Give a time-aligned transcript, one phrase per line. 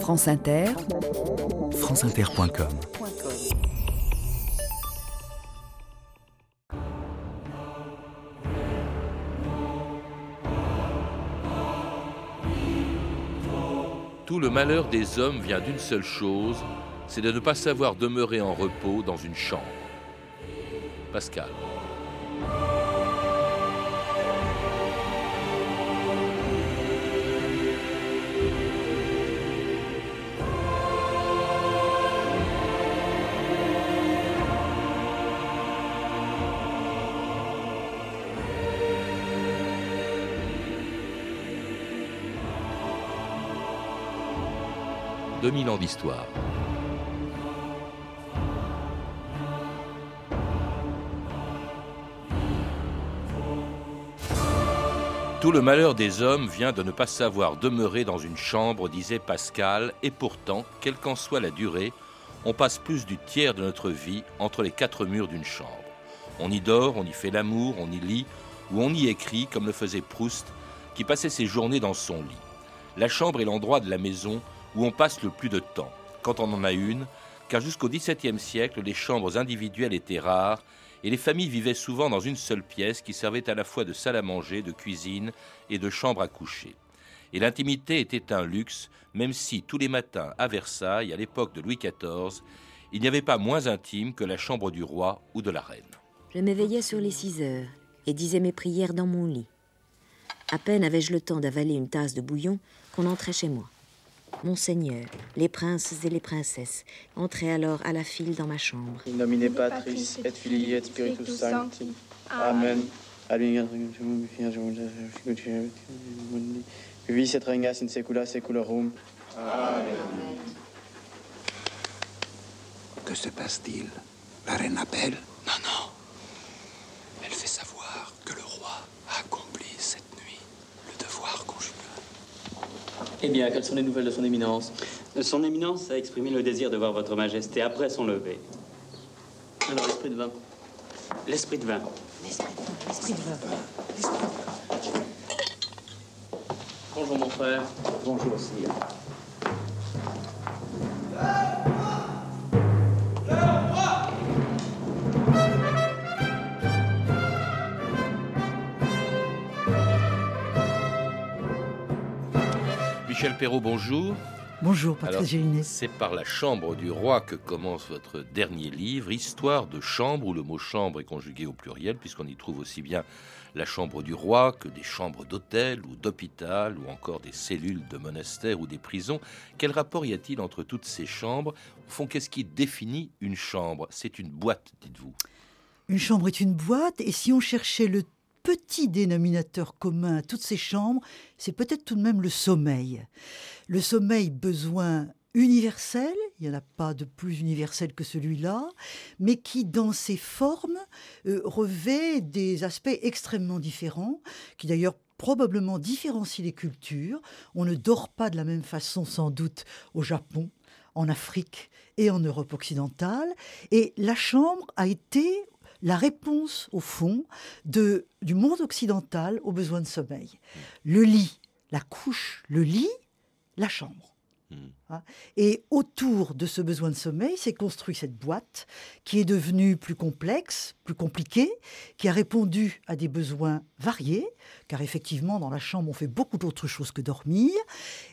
[0.00, 0.66] France Inter,
[1.72, 2.68] franceinter.com
[14.24, 16.56] Tout le malheur des hommes vient d'une seule chose,
[17.06, 19.62] c'est de ne pas savoir demeurer en repos dans une chambre.
[21.12, 21.48] Pascal.
[45.46, 46.26] 2000 ans d'histoire.
[55.40, 59.20] Tout le malheur des hommes vient de ne pas savoir demeurer dans une chambre, disait
[59.20, 61.92] Pascal, et pourtant, quelle qu'en soit la durée,
[62.44, 65.70] on passe plus du tiers de notre vie entre les quatre murs d'une chambre.
[66.40, 68.26] On y dort, on y fait l'amour, on y lit,
[68.72, 70.52] ou on y écrit, comme le faisait Proust,
[70.96, 72.42] qui passait ses journées dans son lit.
[72.96, 74.42] La chambre est l'endroit de la maison
[74.76, 75.90] où on passe le plus de temps,
[76.22, 77.06] quand on en a une,
[77.48, 80.62] car jusqu'au XVIIe siècle, les chambres individuelles étaient rares
[81.02, 83.92] et les familles vivaient souvent dans une seule pièce qui servait à la fois de
[83.92, 85.32] salle à manger, de cuisine
[85.70, 86.74] et de chambre à coucher.
[87.32, 91.60] Et l'intimité était un luxe, même si tous les matins à Versailles, à l'époque de
[91.60, 92.42] Louis XIV,
[92.92, 95.82] il n'y avait pas moins intime que la chambre du roi ou de la reine.
[96.34, 97.68] Je m'éveillais sur les six heures
[98.06, 99.46] et disais mes prières dans mon lit.
[100.52, 102.58] À peine avais-je le temps d'avaler une tasse de bouillon
[102.92, 103.68] qu'on entrait chez moi.
[104.44, 105.04] Monseigneur,
[105.36, 106.84] les princes et les princesses
[107.16, 109.00] entraient alors à la file dans ma chambre.
[109.08, 111.92] In nomine Patris et Filii et Spiritus Sancti.
[112.30, 112.82] Amen.
[117.08, 118.92] Vis et regnas in secula seculorum.
[119.36, 119.94] Amen.
[123.04, 123.86] Que se passe-t-il?
[124.46, 125.16] La reine appelle?
[125.46, 125.90] Non, non.
[127.24, 130.40] Elle fait savoir que le roi a accompli cette nuit
[130.88, 132.02] le devoir conjugal.
[133.26, 134.72] Eh bien, quelles sont les nouvelles de son éminence
[135.20, 138.38] Son éminence a exprimé le désir de voir votre majesté après son lever.
[139.68, 140.30] Alors, l'esprit de vin
[141.26, 141.80] L'esprit de vin.
[142.22, 143.36] L'esprit de vin.
[146.94, 147.62] Bonjour, mon frère.
[148.04, 148.70] Bonjour, sire.
[163.16, 164.14] Michel Perrault, bonjour.
[164.60, 165.62] Bonjour, Patrice Gélinet.
[165.62, 170.34] C'est par la chambre du roi que commence votre dernier livre, Histoire de chambre, où
[170.34, 173.04] le mot chambre est conjugué au pluriel, puisqu'on y trouve aussi bien
[173.54, 177.96] la chambre du roi que des chambres d'hôtel ou d'hôpital, ou encore des cellules de
[177.96, 179.18] monastères ou des prisons.
[179.56, 181.54] Quel rapport y a-t-il entre toutes ces chambres?
[181.88, 183.86] Au fond, qu'est-ce qui définit une chambre?
[183.88, 185.14] C'est une boîte, dites-vous.
[185.88, 188.02] Une chambre est une boîte, et si on cherchait le
[188.46, 191.00] petit dénominateur commun à toutes ces chambres,
[191.36, 193.04] c'est peut-être tout de même le sommeil.
[193.66, 198.68] Le sommeil, besoin universel, il n'y en a pas de plus universel que celui-là,
[199.18, 200.78] mais qui, dans ses formes,
[201.26, 204.22] euh, revêt des aspects extrêmement différents,
[204.58, 207.20] qui d'ailleurs probablement différencient les cultures.
[207.56, 210.50] On ne dort pas de la même façon, sans doute, au Japon,
[210.94, 213.28] en Afrique et en Europe occidentale.
[213.72, 215.26] Et la chambre a été
[215.82, 217.24] la réponse, au fond,
[217.64, 220.38] du monde occidental aux besoins de sommeil.
[220.84, 222.90] Le lit, la couche, le lit,
[223.56, 224.15] la chambre.
[224.88, 225.02] Hein
[225.36, 228.68] Et autour de ce besoin de sommeil s'est construite cette boîte
[229.04, 231.50] qui est devenue plus complexe, plus compliquée,
[231.96, 234.28] qui a répondu à des besoins variés,
[234.68, 237.50] car effectivement dans la chambre on fait beaucoup d'autres choses que dormir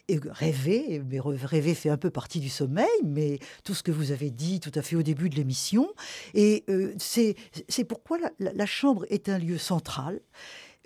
[0.08, 1.04] et rêver.
[1.08, 4.60] Mais rêver fait un peu partie du sommeil, mais tout ce que vous avez dit
[4.60, 5.94] tout à fait au début de l'émission.
[6.34, 10.20] Et euh, c'est pourquoi la chambre est un lieu central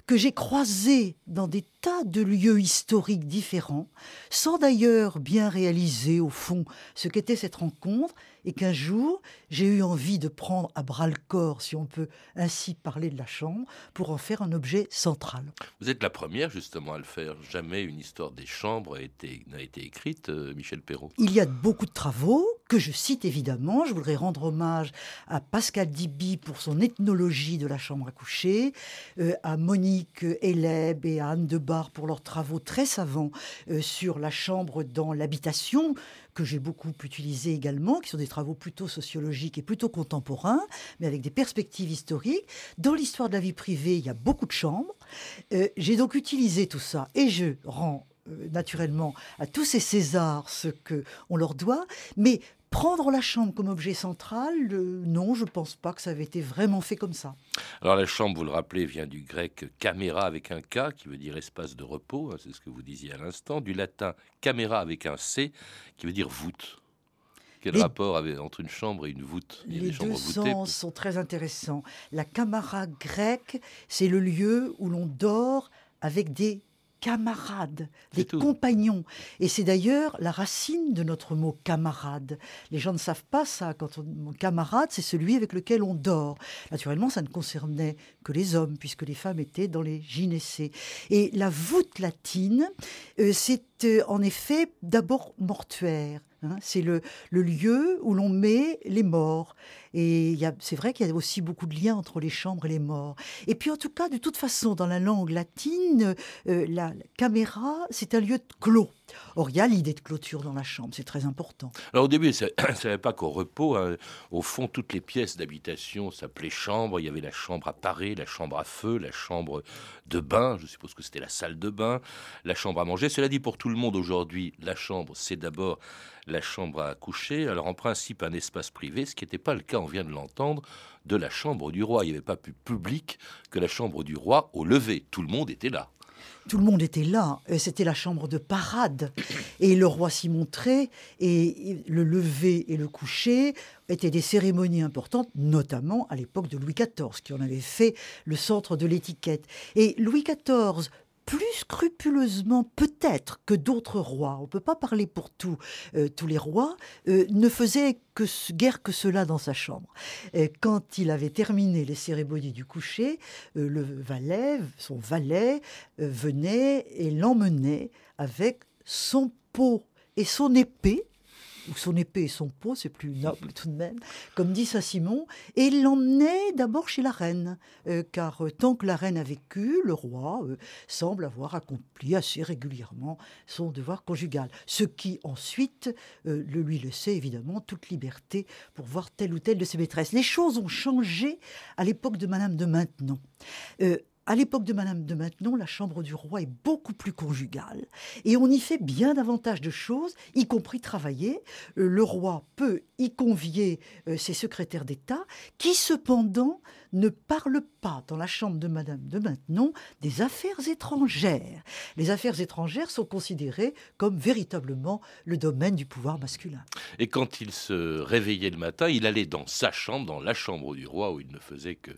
[0.07, 3.90] que j'ai croisé dans des tas de lieux historiques différents,
[4.29, 6.63] sans d'ailleurs bien réaliser au fond
[6.95, 8.15] ce qu'était cette rencontre,
[8.45, 12.07] et qu'un jour j'ai eu envie de prendre à bras le corps, si on peut
[12.38, 15.44] ainsi parler de la chambre, pour en faire un objet central.
[15.81, 17.36] Vous êtes la première justement à le faire.
[17.50, 21.12] Jamais une histoire des chambres n'a été, été, écrite, euh, Michel Perrault.
[21.18, 23.86] Il y a beaucoup de travaux que je cite évidemment.
[23.86, 24.92] Je voudrais rendre hommage
[25.28, 28.74] à Pascal Diby pour son ethnologie de la chambre à coucher,
[29.19, 33.31] euh, à Monique Eleb et à Anne Debar pour leurs travaux très savants
[33.69, 35.96] euh, sur la chambre dans l'habitation
[36.34, 40.62] que j'ai beaucoup utilisé également, qui sont des travaux plutôt sociologiques et plutôt contemporains,
[41.00, 42.48] mais avec des perspectives historiques.
[42.78, 44.94] Dans l'histoire de la vie privée, il y a beaucoup de chambres.
[45.54, 48.06] Euh, j'ai donc utilisé tout ça et je rends
[48.52, 51.86] naturellement à tous ces Césars ce que on leur doit,
[52.16, 56.12] mais prendre la chambre comme objet central, euh, non, je ne pense pas que ça
[56.12, 57.36] avait été vraiment fait comme ça.
[57.81, 61.18] Alors la chambre, vous le rappelez, vient du grec caméra avec un K, qui veut
[61.18, 64.80] dire espace de repos, hein, c'est ce que vous disiez à l'instant, du latin caméra
[64.80, 65.52] avec un C,
[65.98, 66.81] qui veut dire voûte.
[67.62, 69.63] Quel rapport avait entre une chambre et une voûte?
[69.68, 71.84] Les deux sens sont très intéressants.
[72.12, 75.70] La camara grecque, c'est le lieu où l'on dort
[76.02, 76.62] avec des
[77.00, 79.04] camarades, des compagnons.
[79.40, 82.40] Et c'est d'ailleurs la racine de notre mot camarade.
[82.72, 83.74] Les gens ne savent pas ça.
[83.74, 86.38] Quand on camarade, c'est celui avec lequel on dort.
[86.72, 90.72] Naturellement, ça ne concernait que les hommes, puisque les femmes étaient dans les gynécées.
[91.10, 92.70] Et la voûte latine,
[93.20, 96.22] euh, c'est euh, en effet d'abord mortuaire.
[96.52, 96.58] Hein.
[96.62, 97.02] c'est le,
[97.32, 99.56] lieu où l'on met les morts.
[99.94, 102.80] Et c'est vrai qu'il y a aussi beaucoup de liens entre les chambres et les
[102.80, 103.16] morts.
[103.48, 106.16] Et puis en tout cas, de toute façon, dans la langue latine,
[106.48, 108.90] euh, la, caméra, c'est un lieu clos.
[109.36, 111.71] Or, il y a l'idée de clôture dans la chambre, c'est très important.
[111.94, 113.98] Alors au début, ça ne savait pas qu'au repos, hein,
[114.31, 117.00] au fond, toutes les pièces d'habitation s'appelaient chambre.
[117.00, 119.63] Il y avait la chambre à parer, la chambre à feu, la chambre
[120.07, 122.01] de bain, je suppose que c'était la salle de bain,
[122.44, 123.09] la chambre à manger.
[123.09, 125.80] Cela dit, pour tout le monde aujourd'hui, la chambre, c'est d'abord
[126.27, 127.48] la chambre à coucher.
[127.48, 130.12] Alors en principe, un espace privé, ce qui n'était pas le cas, on vient de
[130.12, 130.62] l'entendre,
[131.06, 132.03] de la chambre du roi.
[132.03, 133.19] Il n'y avait pas plus public
[133.50, 135.06] que la chambre du roi au lever.
[135.12, 135.89] Tout le monde était là.
[136.48, 137.40] Tout le monde était là.
[137.50, 139.12] Euh, c'était la chambre de parade.
[139.60, 140.90] Et le roi s'y montrait.
[141.19, 143.54] Et le lever et le coucher
[143.90, 148.36] étaient des cérémonies importantes, notamment à l'époque de Louis XIV, qui en avait fait le
[148.36, 149.46] centre de l'étiquette.
[149.75, 150.90] Et Louis XIV
[151.27, 155.57] plus scrupuleusement peut-être que d'autres rois, on ne peut pas parler pour tous
[155.94, 156.77] euh, tous les rois,
[157.09, 159.94] euh, ne faisait que, guère que cela dans sa chambre.
[160.33, 163.19] Et quand il avait terminé les cérémonies du coucher,
[163.57, 165.62] euh, le valet, son valet,
[165.97, 169.85] venait et l'emmenait avec son pot
[170.15, 171.03] et son épée
[171.69, 174.00] ou son épée et son pot, c'est plus noble tout de même,
[174.36, 175.25] comme dit Saint-Simon,
[175.56, 179.81] et l'emmenait d'abord chez la reine, euh, car euh, tant que la reine a vécu,
[179.84, 185.94] le roi euh, semble avoir accompli assez régulièrement son devoir conjugal, ce qui ensuite
[186.25, 190.12] le lui laissait évidemment toute liberté pour voir telle ou telle de ses maîtresses.
[190.12, 191.40] Les choses ont changé
[191.78, 193.20] à l'époque de Madame de Maintenon.
[194.29, 197.85] À l'époque de Madame de Maintenon, la chambre du roi est beaucoup plus conjugale
[198.25, 201.39] et on y fait bien davantage de choses, y compris travailler.
[201.77, 203.79] Euh, le roi peut y convier
[204.09, 205.24] euh, ses secrétaires d'État
[205.57, 206.59] qui cependant
[206.94, 211.63] ne parlent pas dans la chambre de Madame de Maintenon des affaires étrangères.
[211.95, 216.63] Les affaires étrangères sont considérées comme véritablement le domaine du pouvoir masculin.
[217.00, 220.75] Et quand il se réveillait le matin, il allait dans sa chambre, dans la chambre
[220.75, 221.92] du roi, où il ne faisait que,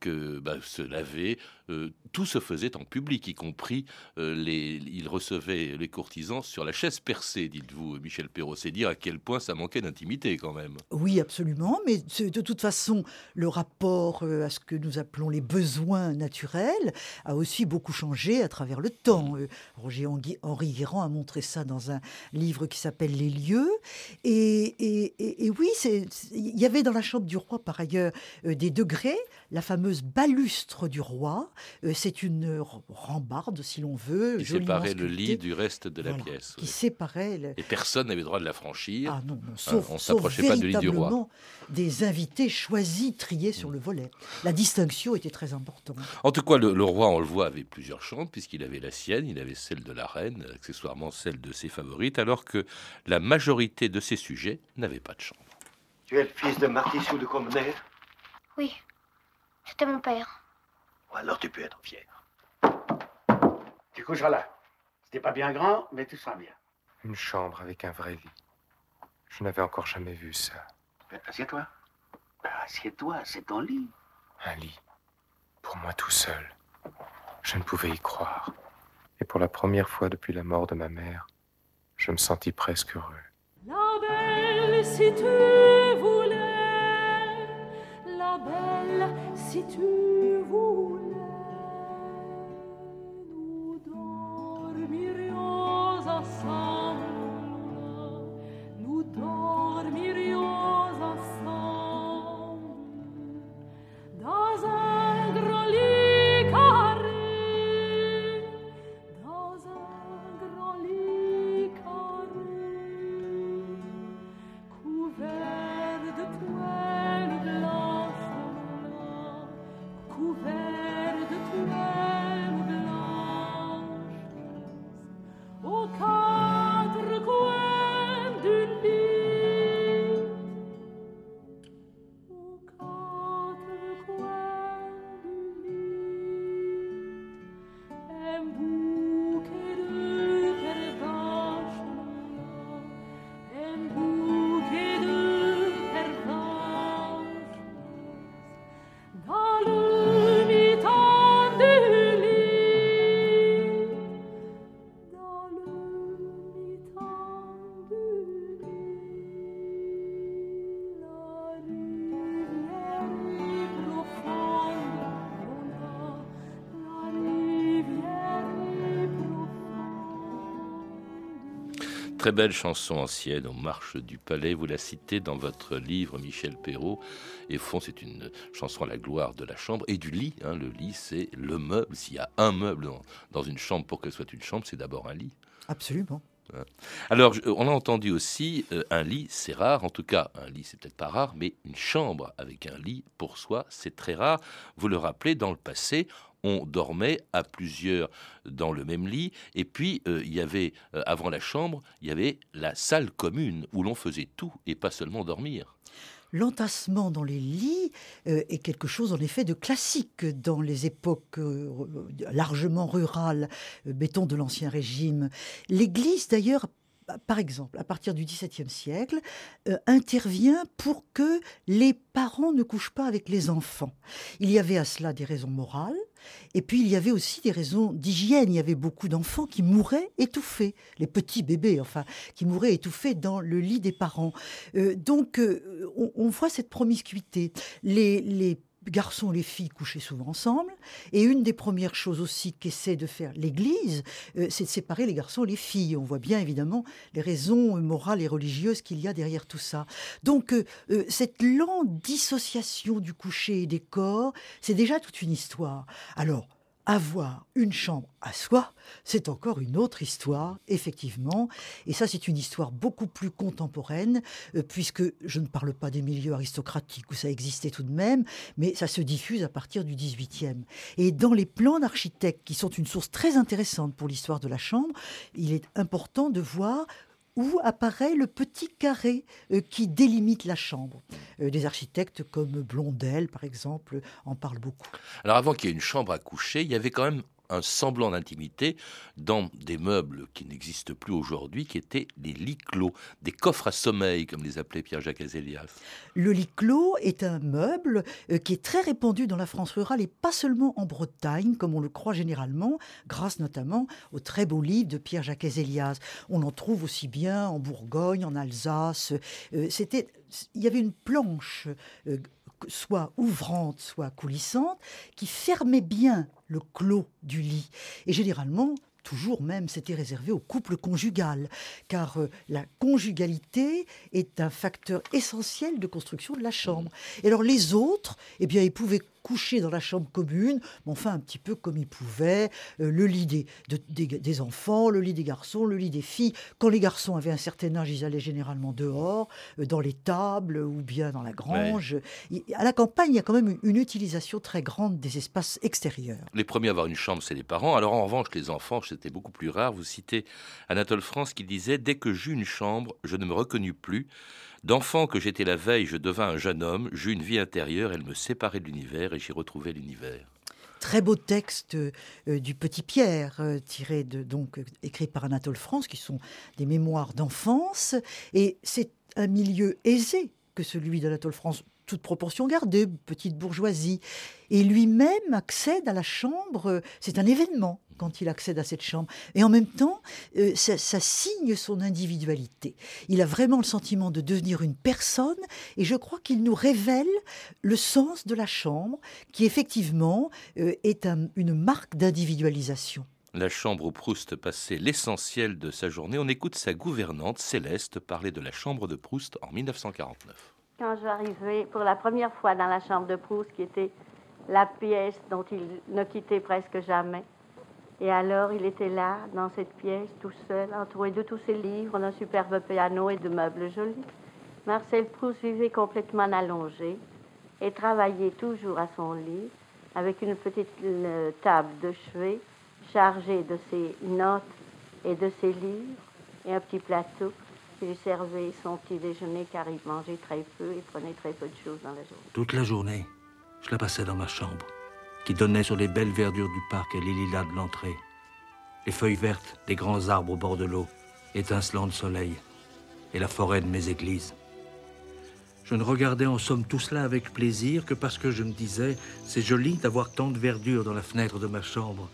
[0.00, 1.38] que bah, se laver.
[1.68, 3.84] Euh, tout se faisait en public, y compris
[4.18, 8.56] euh, les, il recevait les courtisans sur la chaise percée, dites-vous, Michel Perrault.
[8.56, 10.76] C'est dire à quel point ça manquait d'intimité quand même.
[10.90, 11.78] Oui, absolument.
[11.86, 13.04] Mais de toute façon,
[13.34, 16.92] le rapport euh, à ce que nous appelons les besoins naturels
[17.24, 19.36] a aussi beaucoup changé à travers le temps.
[19.36, 20.06] Euh, Roger
[20.42, 22.00] Henri Guérand a montré ça dans un
[22.32, 23.70] livre qui s'appelle Les lieux.
[24.24, 25.68] Et, et, oui,
[26.32, 28.12] il y avait dans la chambre du roi, par ailleurs,
[28.44, 29.18] euh, des degrés.
[29.50, 31.50] La fameuse balustre du roi,
[31.92, 34.38] c'est une rambarde, si l'on veut.
[34.38, 36.54] Qui séparait le lit du reste de la pièce.
[36.56, 37.54] Qui séparait.
[37.56, 39.12] Et personne n'avait le droit de la franchir.
[39.12, 41.28] Ah non, non sauf, on s'approchait pas du lit du roi.
[41.68, 44.09] Des invités choisis, triés sur le volet.
[44.44, 45.98] La distinction était très importante.
[46.24, 49.26] En tout cas, le, roi, on le voit, avait plusieurs chambres, puisqu'il avait la sienne,
[49.26, 52.66] il avait celle de la reine, accessoirement celle de ses favorites, alors que
[53.06, 55.40] la majorité de ses sujets n'avaient pas de chambre.
[56.06, 57.72] Tu es le fils de Martissou de Combener
[58.56, 58.74] Oui,
[59.64, 60.42] c'était mon père.
[61.14, 62.06] Alors tu peux être fier.
[63.94, 64.48] Tu coucheras là.
[65.04, 66.52] C'était pas bien grand, mais tout sera bien.
[67.04, 68.30] Une chambre avec un vrai lit.
[69.28, 70.66] Je n'avais encore jamais vu ça.
[71.26, 71.66] Assieds-toi.
[72.64, 73.88] Assieds-toi, c'est ton lit.
[74.46, 74.78] Un lit.
[75.60, 76.54] Pour moi tout seul.
[77.42, 78.52] Je ne pouvais y croire.
[79.20, 81.26] Et pour la première fois depuis la mort de ma mère,
[81.96, 83.14] je me sentis presque heureux.
[83.66, 85.24] La belle, si tu
[86.00, 86.36] voulais,
[88.06, 90.99] la belle, si tu voulais,
[172.30, 174.54] très belle chanson ancienne, On marche du palais.
[174.54, 177.00] Vous la citez dans votre livre, Michel Perrault.
[177.48, 180.36] Et fond, c'est une chanson à la gloire de la chambre et du lit.
[180.44, 180.54] hein.
[180.54, 181.96] Le lit, c'est le meuble.
[181.96, 184.76] S'il y a un meuble dans, dans une chambre pour qu'elle soit une chambre, c'est
[184.76, 185.32] d'abord un lit.
[185.66, 186.22] Absolument.
[186.54, 186.62] Hein.
[187.08, 189.82] Alors, on a entendu aussi euh, un lit, c'est rare.
[189.82, 193.02] En tout cas, un lit, c'est peut-être pas rare, mais une chambre avec un lit
[193.18, 194.38] pour soi, c'est très rare.
[194.76, 196.06] Vous le rappelez, dans le passé,
[196.44, 198.10] on dormait à plusieurs
[198.44, 199.32] dans le même lit.
[199.54, 203.10] Et puis, euh, il y avait, euh, avant la chambre, il y avait la salle
[203.10, 205.76] commune où l'on faisait tout et pas seulement dormir.
[206.32, 207.90] L'entassement dans les lits
[208.28, 211.40] euh, est quelque chose en effet de classique dans les époques
[212.30, 213.48] largement rurales,
[213.84, 215.28] mettons de l'Ancien Régime.
[215.68, 216.66] L'Église d'ailleurs,
[217.26, 219.18] par exemple, à partir du XVIIe siècle,
[219.88, 223.92] intervient pour que les parents ne couchent pas avec les enfants.
[224.38, 225.98] Il y avait à cela des raisons morales,
[226.54, 228.52] et puis il y avait aussi des raisons d'hygiène.
[228.52, 233.14] Il y avait beaucoup d'enfants qui mouraient étouffés, les petits bébés, enfin, qui mouraient étouffés
[233.14, 234.32] dans le lit des parents.
[234.74, 237.52] Euh, donc euh, on, on voit cette promiscuité.
[237.82, 240.72] Les, les garçons et les filles couchaient souvent ensemble.
[241.12, 244.02] Et une des premières choses aussi qu'essaie de faire l'Église,
[244.38, 245.96] euh, c'est de séparer les garçons et les filles.
[245.96, 246.84] On voit bien évidemment
[247.14, 249.86] les raisons morales et religieuses qu'il y a derrière tout ça.
[250.22, 255.32] Donc euh, euh, cette lente dissociation du coucher et des corps, c'est déjà toute une
[255.32, 255.86] histoire.
[256.16, 256.48] Alors,
[256.90, 258.72] avoir une chambre à soi,
[259.04, 261.48] c'est encore une autre histoire, effectivement.
[261.86, 264.22] Et ça, c'est une histoire beaucoup plus contemporaine,
[264.56, 268.24] euh, puisque je ne parle pas des milieux aristocratiques où ça existait tout de même,
[268.58, 270.62] mais ça se diffuse à partir du 18e.
[270.96, 274.58] Et dans les plans d'architectes, qui sont une source très intéressante pour l'histoire de la
[274.58, 274.92] chambre,
[275.36, 276.86] il est important de voir
[277.36, 281.02] où apparaît le petit carré euh, qui délimite la chambre.
[281.40, 284.88] Euh, des architectes comme Blondel, par exemple, en parlent beaucoup.
[285.24, 287.62] Alors avant qu'il y ait une chambre à coucher, il y avait quand même un
[287.62, 288.76] semblant d'intimité
[289.16, 292.92] dans des meubles qui n'existent plus aujourd'hui, qui étaient les lits clos,
[293.22, 295.66] des coffres à sommeil, comme les appelait Pierre-Jacques Azélias.
[296.14, 300.00] Le lit clos est un meuble euh, qui est très répandu dans la France rurale
[300.00, 304.62] et pas seulement en Bretagne, comme on le croit généralement, grâce notamment au très beau
[304.62, 305.98] livre de Pierre-Jacques Azélias.
[306.28, 309.12] On en trouve aussi bien en Bourgogne, en Alsace.
[309.54, 310.08] Euh, C'était,
[310.54, 311.68] il y avait une planche.
[312.68, 314.78] Soit ouvrante, soit coulissante,
[315.16, 317.70] qui fermait bien le clos du lit.
[318.06, 321.48] Et généralement, toujours même, c'était réservé au couple conjugal,
[321.88, 326.90] car euh, la conjugalité est un facteur essentiel de construction de la chambre.
[327.22, 331.12] Et alors les autres, eh bien, ils pouvaient coucher dans la chambre commune, mais enfin
[331.12, 332.50] un petit peu comme ils pouvaient,
[332.80, 336.02] euh, le lit des, de- des, des enfants, le lit des garçons, le lit des
[336.02, 336.32] filles.
[336.58, 340.58] Quand les garçons avaient un certain âge, ils allaient généralement dehors, euh, dans les tables
[340.58, 341.96] ou bien dans la grange.
[342.30, 345.18] Il- À la campagne, il y a quand même une, une utilisation très grande des
[345.18, 346.24] espaces extérieurs.
[346.34, 347.76] Les premiers à avoir une chambre, c'est les parents.
[347.76, 349.72] Alors en revanche, les enfants, c'était beaucoup plus rare.
[349.72, 350.24] Vous citez
[350.68, 354.08] Anatole France qui disait Dès que j'eus une chambre, je ne me reconnus plus.
[354.62, 356.90] D'enfant que j'étais la veille, je devins un jeune homme.
[356.92, 360.26] J'eus une vie intérieure, elle me séparait de l'univers et j'y retrouvais l'univers.
[360.80, 361.90] Très beau texte euh,
[362.26, 366.18] du Petit Pierre, euh, tiré de, donc euh, écrit par Anatole France, qui sont
[366.58, 367.94] des mémoires d'enfance.
[368.34, 374.00] Et c'est un milieu aisé que celui d'Anatole France, toute proportion gardée, petite bourgeoisie.
[374.50, 378.80] Et lui-même accède à la chambre, euh, c'est un événement quand il accède à cette
[378.82, 379.08] chambre.
[379.34, 380.00] Et en même temps,
[380.38, 382.74] euh, ça, ça signe son individualité.
[383.10, 385.36] Il a vraiment le sentiment de devenir une personne,
[385.76, 387.06] et je crois qu'il nous révèle
[387.60, 388.98] le sens de la chambre,
[389.32, 393.04] qui effectivement euh, est un- une marque d'individualisation.
[393.34, 396.18] La chambre où Proust passait l'essentiel de sa journée.
[396.18, 400.54] On écoute sa gouvernante, Céleste, parler de la chambre de Proust en 1949.
[400.78, 403.90] Quand j'arrivais pour la première fois dans la chambre de Proust, qui était
[404.48, 405.60] la pièce dont il
[405.94, 407.22] ne quittait presque jamais.
[408.00, 411.98] Et alors, il était là, dans cette pièce, tout seul, entouré de tous ses livres,
[411.98, 413.94] d'un superbe piano et de meubles jolis.
[414.66, 416.96] Marcel Proust vivait complètement allongé
[417.60, 419.50] et travaillait toujours à son lit,
[419.94, 422.40] avec une petite euh, table de chevet
[422.92, 424.42] chargée de ses notes
[425.04, 426.00] et de ses livres,
[426.46, 427.32] et un petit plateau
[427.78, 431.46] qui lui servait son petit déjeuner, car il mangeait très peu et prenait très peu
[431.46, 432.30] de choses dans la journée.
[432.32, 433.06] Toute la journée,
[433.60, 434.66] je la passais dans ma chambre,
[435.24, 437.94] qui donnait sur les belles verdures du parc et les lilas de l'entrée.
[438.86, 440.86] Les feuilles vertes des grands arbres au bord de l'eau,
[441.34, 442.34] étincelant de soleil,
[443.14, 444.34] et la forêt de mes églises.
[445.64, 448.96] Je ne regardais en somme tout cela avec plaisir que parce que je me disais,
[449.24, 452.08] c'est joli d'avoir tant de verdure dans la fenêtre de ma chambre.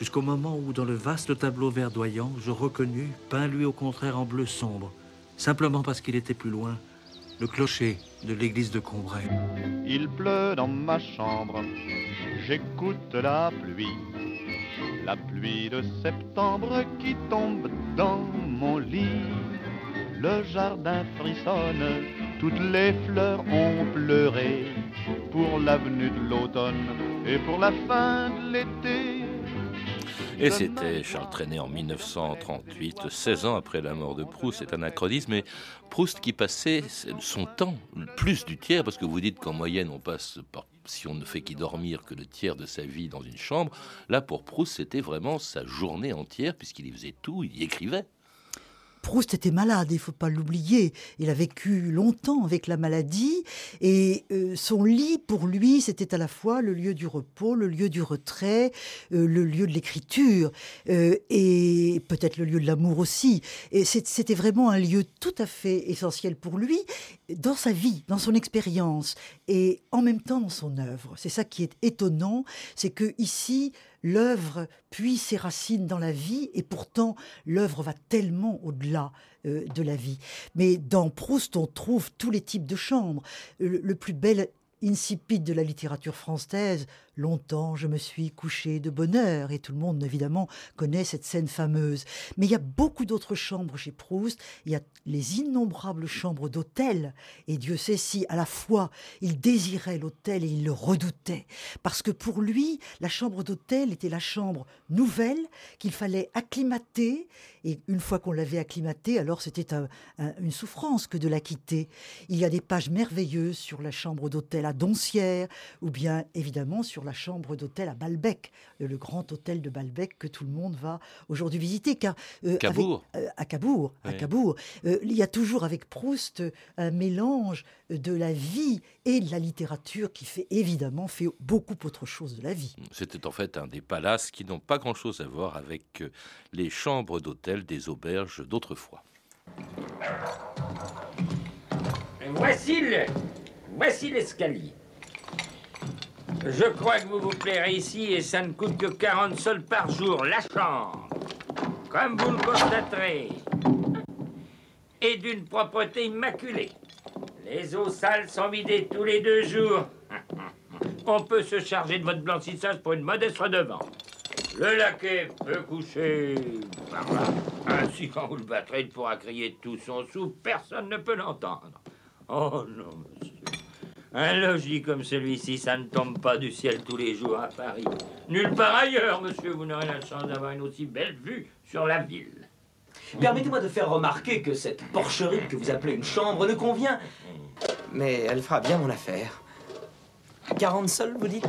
[0.00, 4.24] Jusqu'au moment où, dans le vaste tableau verdoyant, je reconnus, peint lui au contraire en
[4.24, 4.92] bleu sombre,
[5.36, 6.78] simplement parce qu'il était plus loin,
[7.38, 9.28] le clocher de l'église de Combray.
[9.86, 11.62] Il pleut dans ma chambre,
[12.46, 13.96] j'écoute la pluie,
[15.04, 19.24] la pluie de septembre qui tombe dans mon lit,
[20.18, 22.04] le jardin frissonne,
[22.38, 24.66] toutes les fleurs ont pleuré
[25.30, 26.86] pour l'avenue de l'automne
[27.26, 29.24] et pour la fin de l'été.
[30.38, 34.60] Et c'était Charles Trenet en 1938, 16 ans après la mort de Proust.
[34.60, 35.44] C'est anachronisme, mais
[35.90, 36.82] Proust qui passait
[37.18, 37.74] son temps,
[38.16, 40.38] plus du tiers, parce que vous dites qu'en moyenne on passe,
[40.90, 43.72] si on ne fait qu'y dormir, que le tiers de sa vie dans une chambre.
[44.08, 48.06] Là, pour Proust, c'était vraiment sa journée entière, puisqu'il y faisait tout, il y écrivait.
[49.02, 50.92] Proust était malade, il faut pas l'oublier.
[51.18, 53.44] Il a vécu longtemps avec la maladie
[53.80, 57.68] et euh, son lit, pour lui, c'était à la fois le lieu du repos, le
[57.68, 58.72] lieu du retrait,
[59.12, 60.50] euh, le lieu de l'écriture
[60.88, 63.42] euh, et peut-être le lieu de l'amour aussi.
[63.72, 66.78] Et c'était vraiment un lieu tout à fait essentiel pour lui
[67.28, 69.14] dans sa vie, dans son expérience
[69.48, 71.14] et en même temps dans son œuvre.
[71.16, 72.44] C'est ça qui est étonnant,
[72.76, 77.16] c'est que ici, l'œuvre puise ses racines dans la vie et pourtant
[77.46, 79.12] l'œuvre va tellement au-delà
[79.46, 80.18] euh, de la vie.
[80.54, 83.22] Mais dans Proust, on trouve tous les types de chambres.
[83.58, 84.48] le plus bel
[84.82, 86.86] insipide de la littérature française,
[87.20, 91.24] longtemps je me suis couché de bonne heure, et tout le monde évidemment connaît cette
[91.24, 92.04] scène fameuse.
[92.36, 96.48] Mais il y a beaucoup d'autres chambres chez Proust, il y a les innombrables chambres
[96.48, 97.14] d'hôtel,
[97.46, 101.46] et Dieu sait si à la fois il désirait l'hôtel et il le redoutait,
[101.82, 105.38] parce que pour lui, la chambre d'hôtel était la chambre nouvelle
[105.78, 107.28] qu'il fallait acclimater,
[107.64, 109.74] et une fois qu'on l'avait acclimatée, alors c'était
[110.40, 111.88] une souffrance que de la quitter.
[112.30, 115.48] Il y a des pages merveilleuses sur la chambre d'hôtel à Doncières,
[115.82, 120.26] ou bien évidemment sur la chambre d'hôtel à Balbec, le grand hôtel de Balbec que
[120.26, 121.96] tout le monde va aujourd'hui visiter.
[121.96, 123.04] Car, euh, Cabourg.
[123.16, 123.92] Euh, à Cabourg.
[124.04, 124.56] À Cabourg.
[124.84, 126.42] Euh, il y a toujours avec Proust
[126.76, 132.06] un mélange de la vie et de la littérature qui fait évidemment fait beaucoup autre
[132.06, 132.76] chose de la vie.
[132.92, 136.02] C'était en fait un des palaces qui n'ont pas grand-chose à voir avec
[136.52, 139.02] les chambres d'hôtel des auberges d'autrefois.
[142.34, 143.06] Voici le,
[143.76, 144.72] voici l'escalier.
[146.46, 149.90] Je crois que vous vous plairez ici et ça ne coûte que 40 sols par
[149.90, 151.08] jour, la chambre.
[151.88, 153.28] Comme vous le constaterez.
[155.00, 156.70] Et d'une propreté immaculée.
[157.44, 159.86] Les eaux sales sont vidées tous les deux jours.
[161.06, 163.88] On peut se charger de votre blanchissage pour une modeste redevance.
[164.58, 166.34] Le laquais peut coucher
[166.90, 167.22] par là.
[167.66, 170.36] Ainsi, quand vous le battrez, il pourra crier tout son sou.
[170.42, 171.72] Personne ne peut l'entendre.
[172.28, 173.29] Oh non, monsieur.
[174.12, 177.84] Un logis comme celui-ci, ça ne tombe pas du ciel tous les jours à Paris.
[178.28, 182.02] Nulle part ailleurs, monsieur, vous n'aurez la chance d'avoir une aussi belle vue sur la
[182.02, 182.48] ville.
[183.20, 186.98] Permettez-moi de faire remarquer que cette porcherie que vous appelez une chambre ne convient.
[187.92, 189.42] Mais elle fera bien mon affaire.
[190.58, 191.46] 40 sols, vous dites?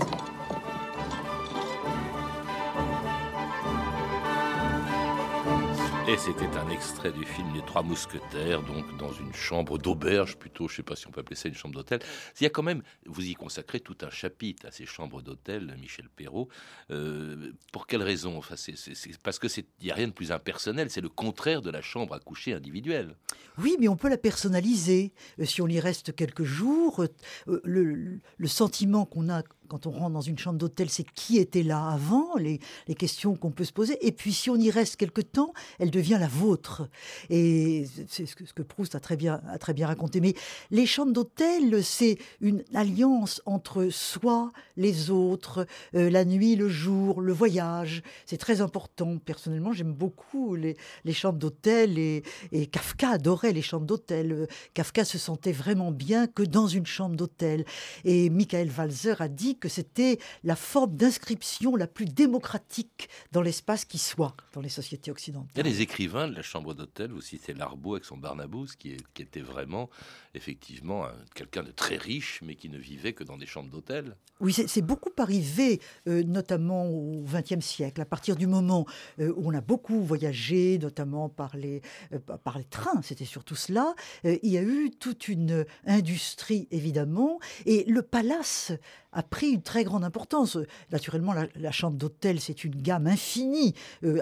[6.18, 10.74] C'était un extrait du film Les Trois Mousquetaires, donc dans une chambre d'auberge plutôt, je
[10.74, 12.00] ne sais pas si on peut appeler ça une chambre d'hôtel.
[12.40, 15.76] Il y a quand même, vous y consacrez tout un chapitre à ces chambres d'hôtel,
[15.80, 16.50] Michel Perrault.
[16.92, 18.38] Euh, pour quelle raison?
[18.38, 18.76] Enfin, c'est,
[19.24, 22.14] Parce que il n'y a rien de plus impersonnel, c'est le contraire de la chambre
[22.14, 23.16] à coucher individuelle.
[23.58, 25.14] Oui, mais on peut la personnaliser.
[25.40, 27.04] Euh, si on y reste quelques jours,
[27.48, 31.38] euh, le, le sentiment qu'on a quand on rentre dans une chambre d'hôtel, c'est qui
[31.38, 32.60] était là avant, les,
[32.96, 34.06] questions qu'on peut se poser.
[34.06, 36.90] Et puis si on y reste quelque temps, elle devient la vôtre.
[37.30, 40.20] Et c'est ce que, Proust a très, bien, a très bien raconté.
[40.20, 40.34] Mais
[40.72, 47.22] les chambres d'hôtel, c'est une alliance entre soi, les autres, euh, la nuit, le jour,
[47.22, 48.04] le voyage.
[48.26, 49.20] C'est très important.
[49.20, 50.76] Personnellement, j'aime beaucoup les,
[51.14, 54.50] chambres d'hôtel et, et, Kafka adorait les chambres d'hôtel.
[54.74, 57.64] Kafka se sentait vraiment bien que dans une chambre d'hôtel.
[58.04, 63.86] Et Michael Walzer a dit que c'était la forme d'inscription la plus démocratique dans l'espace
[63.86, 65.52] qui soit dans les sociétés occidentales.
[65.56, 68.76] Il y a les écrivains de la chambre d'hôtel, vous citez Larbeau avec son Barnabous,
[68.78, 69.90] qui, qui était vraiment,
[70.34, 74.16] effectivement, quelqu'un de très riche, mais qui ne vivait que dans des chambres d'hôtel.
[74.40, 78.88] Oui, c'est beaucoup arrivé, euh, notamment au XXe siècle, à partir du moment
[79.20, 83.56] euh, où on a beaucoup voyagé, notamment par les, euh, par les trains, c'était surtout
[83.56, 83.94] cela.
[84.24, 88.72] il y a eu toute une industrie, évidemment, et le palace
[89.12, 90.58] a pris une très grande importance.
[90.92, 94.22] Naturellement, la, chambre d'hôtel, c'est une gamme infinie euh,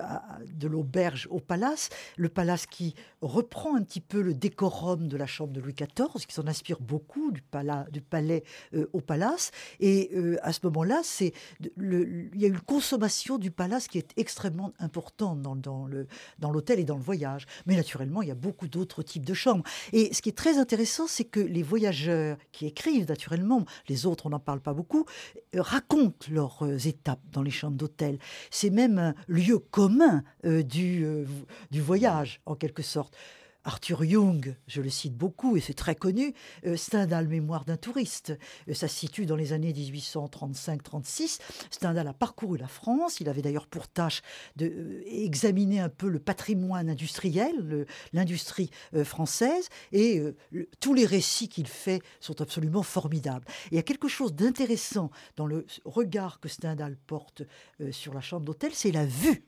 [0.54, 1.90] de l'auberge au palace.
[2.18, 6.26] Le palace qui reprend un petit peu le décorum de la chambre de Louis XIV,
[6.26, 7.44] qui s'en inspire beaucoup du,
[7.92, 9.52] du palais euh, au palace.
[9.80, 14.14] Et euh, à ce moment-là, c'est il y a une consommation du palace qui est
[14.18, 17.46] extrêmement importante dans, dans l'hôtel et dans le voyage.
[17.66, 19.64] Mais naturellement, il y a beaucoup d'autres types de chambres.
[19.94, 24.26] Et ce qui est très intéressant, c'est que les voyageurs qui écrivent, naturellement, les autres,
[24.26, 25.06] on n'en parle pas beaucoup,
[25.56, 28.20] racontent leurs euh, étapes dans les chambres d'hôtel.
[28.52, 31.26] C'est même un lieu commun euh, euh,
[31.72, 33.16] du voyage, en quelque sorte.
[33.70, 36.34] Arthur Young, je le cite beaucoup et c'est très connu,
[36.66, 38.34] euh, Stendhal, Mémoire d'un touriste.
[38.68, 41.38] Euh, ça se situe dans les années 1835-36.
[41.70, 43.20] Stendhal a parcouru la France.
[43.20, 44.24] Il avait d'ailleurs pour tâche
[44.56, 49.70] d'examiner un peu le patrimoine industriel, l'industrie euh, française.
[49.92, 50.36] Et euh,
[50.80, 53.46] tous les récits qu'il fait sont absolument formidables.
[53.72, 57.44] Il y a quelque chose d'intéressant dans le regard que Stendhal porte
[57.82, 59.44] euh, sur la chambre d'hôtel, c'est la vue.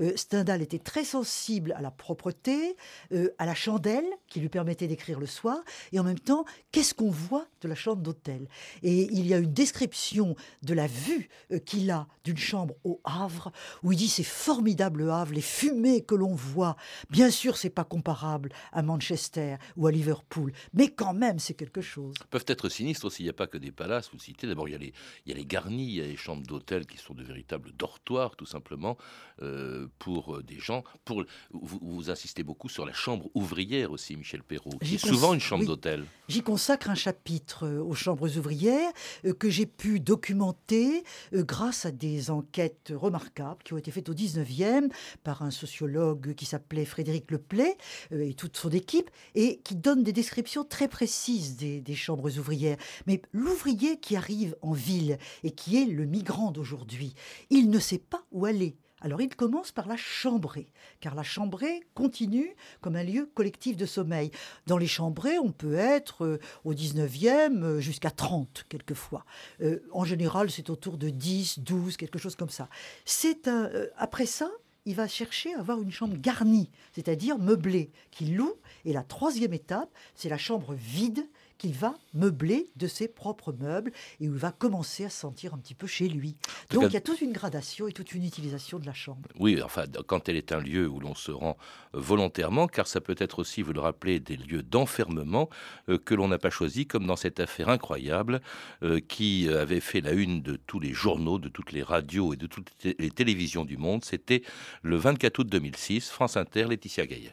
[0.00, 2.76] Euh, Stendhal était très sensible à la propreté,
[3.12, 5.58] euh, à la chandelle qui lui permettait d'écrire le soir,
[5.92, 8.48] et en même temps, qu'est-ce qu'on voit de la chambre d'hôtel?
[8.82, 13.00] Et il y a une description de la vue euh, qu'il a d'une chambre au
[13.04, 16.76] Havre, où il dit c'est formidable le Havre, les fumées que l'on voit.
[17.10, 21.80] Bien sûr, c'est pas comparable à Manchester ou à Liverpool, mais quand même, c'est quelque
[21.80, 22.14] chose.
[22.30, 23.22] peuvent être sinistres aussi.
[23.22, 24.46] Il n'y a pas que des palaces, vous le citez.
[24.46, 27.22] D'abord, il y a les garnis, il y a les chambres d'hôtel qui sont de
[27.22, 28.96] véritables dortoirs, tout simplement,
[29.42, 30.82] euh, pour euh, des gens.
[31.04, 35.34] Pour, vous, vous insistez beaucoup sur la chambre ouvrière aussi, Michel Perrault, qui est souvent
[35.34, 35.66] une chambre oui.
[35.66, 36.06] d'hôtel.
[36.28, 38.90] J'y consacre un chapitre euh, aux chambres ouvrières
[39.38, 44.90] que j'ai pu documenter grâce à des enquêtes remarquables qui ont été faites au 19e
[45.22, 47.76] par un sociologue qui s'appelait Frédéric Leplay
[48.12, 52.78] et toute son équipe et qui donne des descriptions très précises des, des chambres ouvrières.
[53.06, 57.14] Mais l'ouvrier qui arrive en ville et qui est le migrant d'aujourd'hui,
[57.50, 58.76] il ne sait pas où aller.
[59.02, 60.68] Alors il commence par la chambrée,
[61.00, 64.30] car la chambrée continue comme un lieu collectif de sommeil.
[64.66, 69.26] Dans les chambrées, on peut être euh, au 19e euh, jusqu'à 30 quelquefois.
[69.60, 72.70] Euh, en général, c'est autour de 10, 12, quelque chose comme ça.
[73.04, 74.50] C'est un, après ça,
[74.86, 78.54] il va chercher à avoir une chambre garnie, c'est-à-dire meublée, qu'il loue.
[78.86, 81.28] Et la troisième étape, c'est la chambre vide
[81.58, 85.54] qu'il va meubler de ses propres meubles et où il va commencer à se sentir
[85.54, 86.36] un petit peu chez lui.
[86.70, 89.28] Donc cas- il y a toute une gradation et toute une utilisation de la chambre.
[89.38, 91.56] Oui, enfin, quand elle est un lieu où l'on se rend
[91.94, 95.48] euh, volontairement, car ça peut être aussi, vous le rappelez, des lieux d'enfermement
[95.88, 98.40] euh, que l'on n'a pas choisi, comme dans cette affaire incroyable
[98.82, 102.36] euh, qui avait fait la une de tous les journaux, de toutes les radios et
[102.36, 104.04] de toutes les télévisions du monde.
[104.04, 104.42] C'était
[104.82, 107.32] le 24 août 2006, France Inter, Laetitia Gaillet.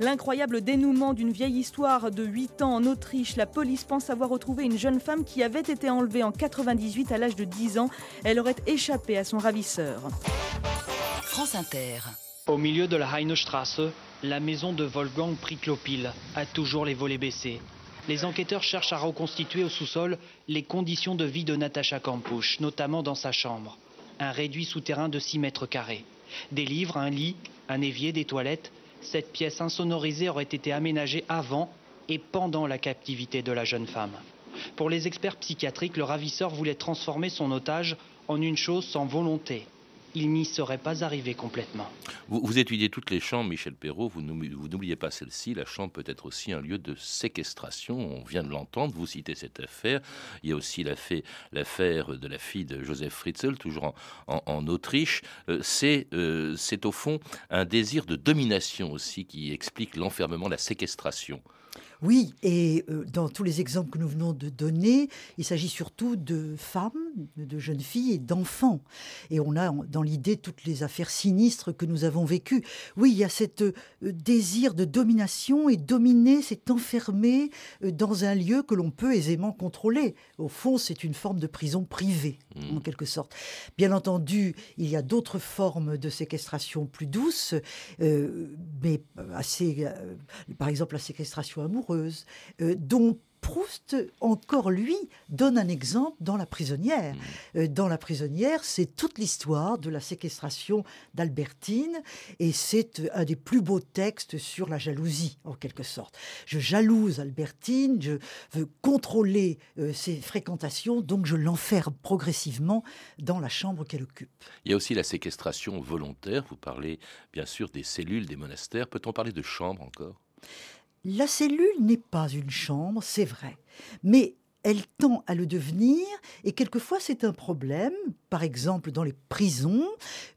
[0.00, 3.36] L'incroyable dénouement d'une vieille histoire de 8 ans en Autriche.
[3.36, 7.18] La police pense avoir retrouvé une jeune femme qui avait été enlevée en 98 à
[7.18, 7.90] l'âge de 10 ans.
[8.24, 10.02] Elle aurait échappé à son ravisseur.
[11.22, 12.00] France Inter.
[12.46, 13.80] Au milieu de la Heinestrasse,
[14.22, 17.60] la maison de Wolfgang Priklopil a toujours les volets baissés.
[18.08, 23.02] Les enquêteurs cherchent à reconstituer au sous-sol les conditions de vie de Natacha Kampusch, notamment
[23.04, 23.78] dans sa chambre.
[24.18, 26.04] Un réduit souterrain de 6 mètres carrés.
[26.50, 27.36] Des livres, un lit,
[27.68, 28.72] un évier, des toilettes.
[29.02, 31.70] Cette pièce insonorisée aurait été aménagée avant
[32.08, 34.12] et pendant la captivité de la jeune femme.
[34.76, 37.96] Pour les experts psychiatriques, le ravisseur voulait transformer son otage
[38.28, 39.66] en une chose sans volonté.
[40.14, 41.90] Il n'y serait pas arrivé complètement.
[42.28, 45.54] Vous, étudiez toutes les chambres, Michel Perrault, vous n'oubli- vous n'oubliez pas celle-ci.
[45.54, 47.98] La chambre peut être aussi un lieu de séquestration.
[47.98, 50.00] On vient de l'entendre, vous citez cette affaire.
[50.42, 53.94] Il y a aussi l'affaire, de la fille de Joseph Fritzl, toujours
[54.26, 55.22] en, Autriche.
[55.48, 55.62] Euh,
[56.12, 57.18] euh, c'est au fond
[57.50, 61.40] un désir de domination aussi qui explique l'enfermement, la séquestration.
[62.02, 66.16] Oui, et euh, dans tous les exemples que nous venons de donner, il s'agit surtout
[66.16, 66.92] de femmes,
[67.36, 68.80] de jeunes filles et d'enfants.
[69.30, 72.64] Et on a dans l'idée toutes les affaires sinistres que nous avons vécues.
[72.96, 73.62] Oui, il y a cet
[74.00, 77.50] désir de domination et dominer, c'est enfermer
[77.84, 80.14] euh, dans un lieu que l'on peut aisément contrôler.
[80.38, 82.38] Au fond, c'est une forme de prison privée,
[82.72, 83.34] en quelque sorte.
[83.78, 87.54] Bien entendu, il y a d'autres formes de séquestration plus douces,
[88.00, 88.48] euh,
[88.82, 89.02] mais
[89.34, 90.14] assez, euh,
[90.58, 94.96] par exemple la séquestration amoureuse, euh, dont Proust, encore lui,
[95.28, 97.14] donne un exemple dans La prisonnière.
[97.56, 102.02] Euh, dans La prisonnière, c'est toute l'histoire de la séquestration d'Albertine,
[102.38, 106.16] et c'est euh, un des plus beaux textes sur la jalousie, en quelque sorte.
[106.46, 108.18] Je jalouse Albertine, je
[108.52, 112.84] veux contrôler euh, ses fréquentations, donc je l'enferme progressivement
[113.18, 114.30] dans la chambre qu'elle occupe.
[114.64, 116.44] Il y a aussi la séquestration volontaire.
[116.48, 117.00] Vous parlez
[117.32, 118.86] bien sûr des cellules, des monastères.
[118.86, 120.20] Peut-on parler de chambres encore?
[121.04, 123.56] La cellule n'est pas une chambre, c'est vrai,
[124.04, 126.06] mais elle tend à le devenir,
[126.44, 127.94] et quelquefois c'est un problème
[128.32, 129.86] par exemple, dans les prisons,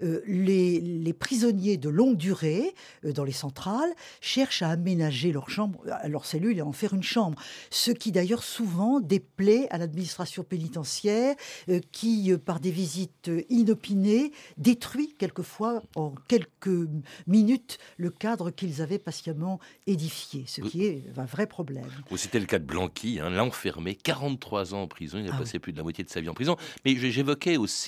[0.04, 5.50] euh, les, les, prisonniers de longue durée, euh, dans les centrales, cherchent à aménager leur
[5.50, 7.42] chambre, leur cellule et à en faire une chambre.
[7.70, 11.38] Ce qui d'ailleurs souvent déplaît à l'administration pénitentiaire,
[11.70, 16.90] euh, qui, par des visites inopinées, détruit quelquefois en quelques
[17.28, 21.88] minutes le cadre qu'ils avaient patiemment édifié, ce qui est un vrai problème.
[22.18, 25.60] C'était le cas de Blanqui, hein, l'enfermé, 43 ans en prison, il a ah passé
[25.60, 26.58] plus de la moitié de sa vie en prison.
[26.84, 27.85] Mais j'évoquais aussi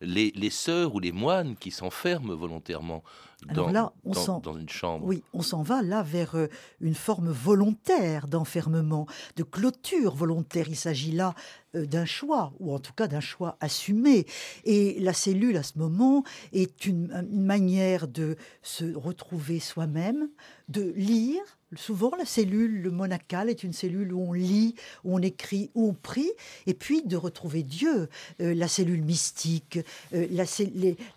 [0.00, 3.02] les, les sœurs ou les moines qui s'enferment volontairement
[3.46, 5.06] dans, là, on dans, une chambre.
[5.06, 6.48] Oui, on s'en va là vers euh,
[6.80, 9.06] une forme volontaire d'enfermement,
[9.36, 10.66] de clôture volontaire.
[10.68, 11.34] Il s'agit là
[11.76, 14.26] euh, d'un choix, ou en tout cas d'un choix assumé.
[14.64, 20.28] Et la cellule, à ce moment, est une manière de se retrouver soi-même,
[20.68, 25.20] de lire, Souvent, la cellule le monacale est une cellule où on lit, où on
[25.20, 26.30] écrit, où on prie,
[26.66, 28.08] et puis de retrouver Dieu.
[28.40, 29.78] Euh, la cellule mystique,
[30.14, 30.44] euh, la,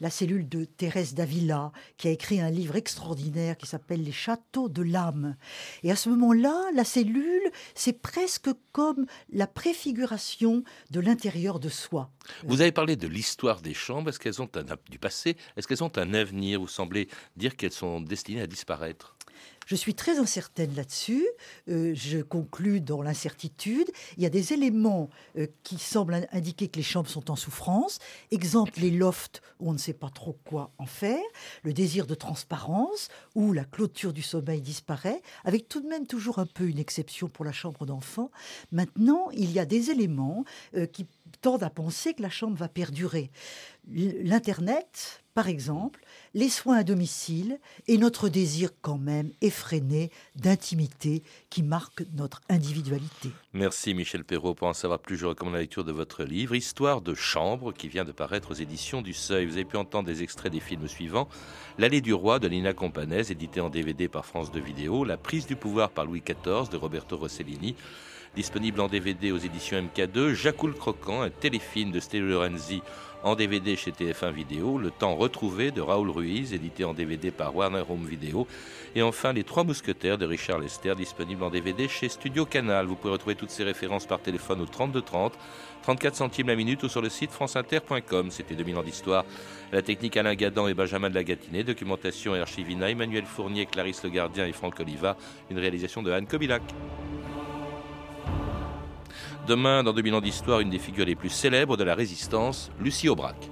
[0.02, 4.68] la, cellule de Thérèse d'Avila, qui a écrit un livre extraordinaire qui s'appelle Les châteaux
[4.68, 5.38] de l'âme.
[5.84, 12.12] Et à ce moment-là, la cellule, c'est presque comme la préfiguration de l'intérieur de soi.
[12.44, 14.10] Vous avez parlé de l'histoire des chambres.
[14.10, 15.38] Est-ce qu'elles ont un, du passé?
[15.56, 16.60] Est-ce qu'elles ont un avenir?
[16.60, 19.16] Vous semblez dire qu'elles sont destinées à disparaître
[19.68, 21.26] je suis très incertaine là-dessus.
[21.70, 23.90] Euh, je conclus dans l'incertitude.
[24.18, 28.00] Il y a des éléments euh, qui semblent indiquer que les chambres sont en souffrance.
[28.32, 31.22] Exemple, les lofts où on ne sait pas trop quoi en faire.
[31.64, 36.40] Le désir de transparence où la clôture du sommeil disparaît, avec tout de même toujours
[36.40, 38.32] un peu une exception pour la chambre d'enfant.
[38.72, 40.44] Maintenant, il y a des éléments
[40.76, 41.08] euh, qui
[41.42, 43.32] tendent à penser que la chambre va perdurer.
[43.88, 51.64] L'Internet, par exemple, les soins à domicile et notre désir quand même effréné d'intimité qui
[51.64, 53.30] marque notre individualité.
[53.54, 54.54] Merci Michel Perrault.
[54.54, 57.88] Pour en savoir plus, je recommande la lecture de votre livre Histoire de chambre qui
[57.88, 59.46] vient de paraître aux éditions du Seuil.
[59.46, 61.30] Vous avez pu entendre des extraits des films suivants
[61.78, 65.48] L'allée du roi de Nina Companès, édité en DVD par France de Vidéo, La prise
[65.48, 67.76] du pouvoir par Louis XIV de Roberto Rossellini,
[68.36, 72.82] disponible en DVD aux éditions MK2, Jacques le Croquant, un téléfilm de Stéphane Lorenzi
[73.24, 77.56] en DVD chez TF1 Vidéo, Le Temps retrouvé de Raoul Ruiz, édité en DVD par
[77.56, 78.48] Warner Home Video,
[78.96, 82.86] et enfin Les Trois Mousquetaires de Richard Lester, disponible en DVD chez Studio Canal.
[82.86, 85.34] Vous pouvez retrouver toutes ces références par téléphone au 32 30,
[85.84, 88.32] 34 centimes la minute ou sur le site franceinter.com.
[88.32, 89.26] C'était 2000 ans d'histoire.
[89.72, 94.04] La technique Alain Gadan et Benjamin de la Gatinet, documentation et archivina Emmanuel Fournier, Clarisse
[94.04, 95.16] Le Gardien et Franck Oliva,
[95.50, 96.64] une réalisation de Anne Kobilac.
[99.48, 103.10] Demain, dans 2000 ans d'histoire, une des figures les plus célèbres de la résistance, Lucie
[103.10, 103.52] Aubrac.